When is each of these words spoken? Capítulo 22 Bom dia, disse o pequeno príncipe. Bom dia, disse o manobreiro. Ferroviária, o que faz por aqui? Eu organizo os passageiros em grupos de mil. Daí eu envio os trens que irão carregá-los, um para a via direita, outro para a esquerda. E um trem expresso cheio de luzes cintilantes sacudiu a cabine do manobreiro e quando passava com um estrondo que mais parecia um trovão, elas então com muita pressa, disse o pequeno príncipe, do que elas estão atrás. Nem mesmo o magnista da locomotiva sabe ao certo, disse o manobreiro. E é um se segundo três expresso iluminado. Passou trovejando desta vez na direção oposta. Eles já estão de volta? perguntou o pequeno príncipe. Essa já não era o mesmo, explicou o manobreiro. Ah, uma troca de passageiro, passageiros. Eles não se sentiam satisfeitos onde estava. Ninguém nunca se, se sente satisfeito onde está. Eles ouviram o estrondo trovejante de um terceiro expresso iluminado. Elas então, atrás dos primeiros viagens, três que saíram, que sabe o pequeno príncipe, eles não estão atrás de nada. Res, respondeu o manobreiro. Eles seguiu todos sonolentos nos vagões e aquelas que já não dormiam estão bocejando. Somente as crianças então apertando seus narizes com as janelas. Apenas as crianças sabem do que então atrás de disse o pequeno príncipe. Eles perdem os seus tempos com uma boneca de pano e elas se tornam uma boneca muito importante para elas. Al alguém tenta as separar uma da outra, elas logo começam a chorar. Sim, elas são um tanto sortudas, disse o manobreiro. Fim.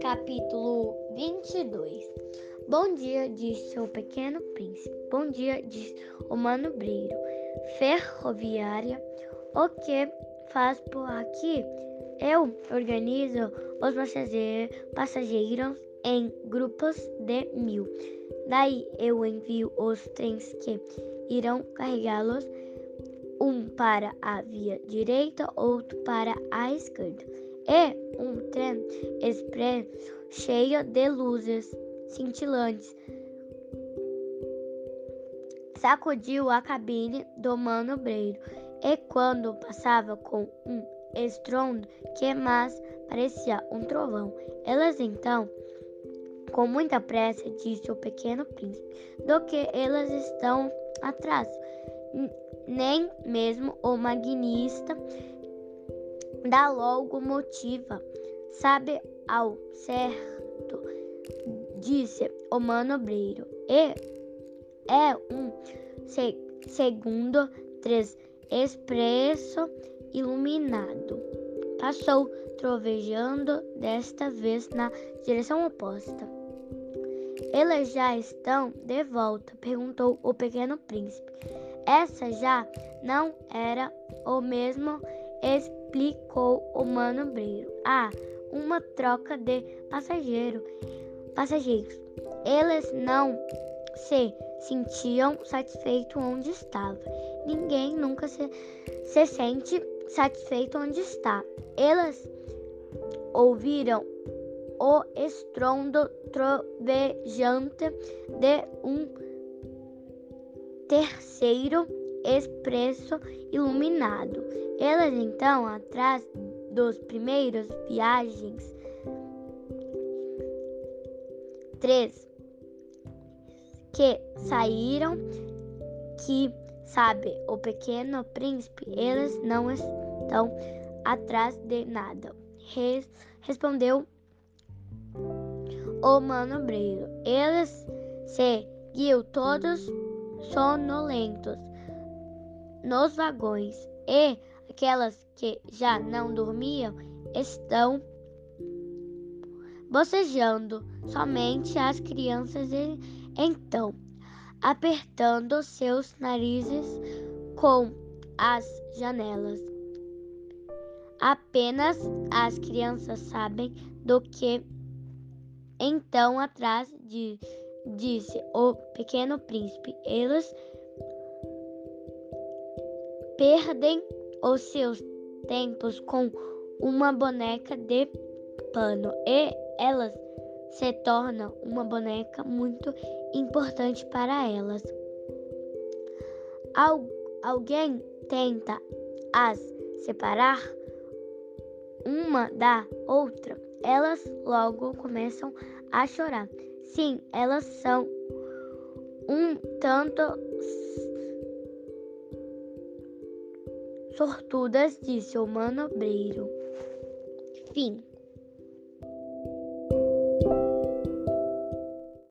Capítulo 0.00 0.94
22 1.16 2.08
Bom 2.68 2.94
dia, 2.94 3.28
disse 3.28 3.78
o 3.80 3.88
pequeno 3.88 4.40
príncipe. 4.54 4.94
Bom 5.10 5.30
dia, 5.30 5.62
disse 5.62 5.94
o 6.28 6.36
manobreiro. 6.36 7.16
Ferroviária, 7.78 9.02
o 9.54 9.68
que 9.68 10.08
faz 10.48 10.80
por 10.92 11.10
aqui? 11.10 11.64
Eu 12.20 12.54
organizo 12.70 13.52
os 13.80 13.94
passageiros 14.94 15.76
em 16.04 16.32
grupos 16.44 16.96
de 17.20 17.46
mil. 17.54 17.88
Daí 18.48 18.86
eu 18.98 19.24
envio 19.26 19.72
os 19.76 20.06
trens 20.08 20.52
que 20.64 20.80
irão 21.28 21.62
carregá-los, 21.74 22.46
um 23.40 23.68
para 23.68 24.14
a 24.22 24.42
via 24.42 24.80
direita, 24.86 25.50
outro 25.56 25.96
para 25.98 26.34
a 26.50 26.72
esquerda. 26.72 27.24
E 27.68 28.20
um 28.20 28.50
trem 28.50 28.86
expresso 29.20 29.90
cheio 30.30 30.84
de 30.84 31.08
luzes 31.08 31.70
cintilantes 32.08 32.96
sacudiu 35.78 36.50
a 36.50 36.62
cabine 36.62 37.26
do 37.36 37.56
manobreiro 37.56 38.38
e 38.82 38.96
quando 39.08 39.54
passava 39.54 40.16
com 40.16 40.48
um 40.64 40.82
estrondo 41.14 41.86
que 42.18 42.34
mais 42.34 42.80
parecia 43.08 43.64
um 43.70 43.80
trovão, 43.82 44.32
elas 44.64 45.00
então 45.00 45.48
com 46.52 46.66
muita 46.66 47.00
pressa, 47.00 47.48
disse 47.50 47.90
o 47.90 47.96
pequeno 47.96 48.44
príncipe, 48.44 48.88
do 49.26 49.40
que 49.46 49.68
elas 49.72 50.10
estão 50.10 50.72
atrás. 51.02 51.48
Nem 52.66 53.08
mesmo 53.24 53.76
o 53.82 53.96
magnista 53.96 54.96
da 56.48 56.70
locomotiva 56.70 58.02
sabe 58.50 59.00
ao 59.28 59.56
certo, 59.72 60.80
disse 61.78 62.30
o 62.52 62.58
manobreiro. 62.60 63.46
E 63.68 63.94
é 64.90 65.16
um 65.32 65.52
se 66.06 66.36
segundo 66.66 67.48
três 67.82 68.16
expresso 68.50 69.68
iluminado. 70.12 71.20
Passou 71.78 72.28
trovejando 72.58 73.60
desta 73.76 74.30
vez 74.30 74.68
na 74.70 74.90
direção 75.24 75.66
oposta. 75.66 76.28
Eles 77.52 77.92
já 77.92 78.16
estão 78.16 78.72
de 78.84 79.04
volta? 79.04 79.52
perguntou 79.60 80.18
o 80.22 80.32
pequeno 80.32 80.78
príncipe. 80.78 81.32
Essa 81.86 82.32
já 82.32 82.66
não 83.02 83.32
era 83.54 83.92
o 84.26 84.40
mesmo, 84.40 85.00
explicou 85.42 86.68
o 86.74 86.84
manobreiro. 86.84 87.72
Ah, 87.84 88.10
uma 88.50 88.80
troca 88.80 89.38
de 89.38 89.60
passageiro, 89.88 90.64
passageiros. 91.34 91.98
Eles 92.44 92.92
não 92.92 93.38
se 93.94 94.34
sentiam 94.60 95.38
satisfeitos 95.44 96.20
onde 96.20 96.50
estava. 96.50 96.98
Ninguém 97.46 97.94
nunca 97.94 98.26
se, 98.26 98.50
se 99.04 99.26
sente 99.26 99.80
satisfeito 100.08 100.78
onde 100.78 101.00
está. 101.00 101.44
Eles 101.76 102.28
ouviram 103.32 104.04
o 104.80 105.02
estrondo 105.14 106.08
trovejante 106.32 107.90
de 108.40 108.64
um 108.82 109.06
terceiro 110.88 111.86
expresso 112.24 113.20
iluminado. 113.52 114.44
Elas 114.78 115.14
então, 115.14 115.66
atrás 115.66 116.26
dos 116.72 116.98
primeiros 116.98 117.66
viagens, 117.88 118.76
três 121.80 122.26
que 123.92 124.20
saíram, 124.48 125.16
que 126.24 126.52
sabe 126.84 127.32
o 127.48 127.56
pequeno 127.56 128.24
príncipe, 128.24 128.84
eles 128.88 129.40
não 129.42 129.70
estão 129.70 130.52
atrás 131.04 131.56
de 131.64 131.84
nada. 131.86 132.34
Res, 132.74 133.08
respondeu 133.40 134.06
o 136.02 136.20
manobreiro. 136.20 137.08
Eles 137.24 137.86
seguiu 138.26 139.24
todos 139.24 139.90
sonolentos 140.52 141.56
nos 142.84 143.16
vagões 143.16 143.76
e 144.06 144.38
aquelas 144.70 145.26
que 145.36 145.60
já 145.70 145.98
não 145.98 146.32
dormiam 146.32 146.94
estão 147.34 148.00
bocejando. 149.90 150.84
Somente 151.06 151.78
as 151.78 152.00
crianças 152.00 152.70
então 153.36 153.94
apertando 154.62 155.62
seus 155.62 156.16
narizes 156.18 156.86
com 157.56 157.92
as 158.38 158.64
janelas. 158.98 159.60
Apenas 161.20 161.98
as 162.30 162.58
crianças 162.58 163.20
sabem 163.20 163.72
do 164.04 164.20
que 164.20 164.64
então 165.78 166.38
atrás 166.38 166.92
de 167.02 167.38
disse 167.86 168.42
o 168.54 168.74
pequeno 168.94 169.38
príncipe. 169.38 169.94
Eles 170.04 170.54
perdem 173.36 174.02
os 174.42 174.60
seus 174.60 175.02
tempos 175.46 176.00
com 176.00 176.30
uma 176.80 177.12
boneca 177.12 177.76
de 177.76 178.06
pano 178.72 179.12
e 179.26 179.54
elas 179.78 180.12
se 180.70 180.92
tornam 181.04 181.54
uma 181.62 181.84
boneca 181.84 182.42
muito 182.44 182.94
importante 183.32 184.04
para 184.06 184.48
elas. 184.50 184.82
Al 186.74 187.06
alguém 187.42 188.02
tenta 188.28 188.80
as 189.32 189.58
separar 190.04 190.60
uma 192.04 192.50
da 192.50 192.86
outra, 193.06 193.60
elas 193.82 194.24
logo 194.44 194.94
começam 194.96 195.52
a 195.92 196.06
chorar. 196.06 196.48
Sim, 196.86 197.20
elas 197.32 197.64
são 197.64 198.08
um 199.28 199.54
tanto 199.80 200.22
sortudas, 204.16 204.98
disse 205.02 205.36
o 205.36 205.46
manobreiro. 205.46 206.48
Fim. 207.72 208.02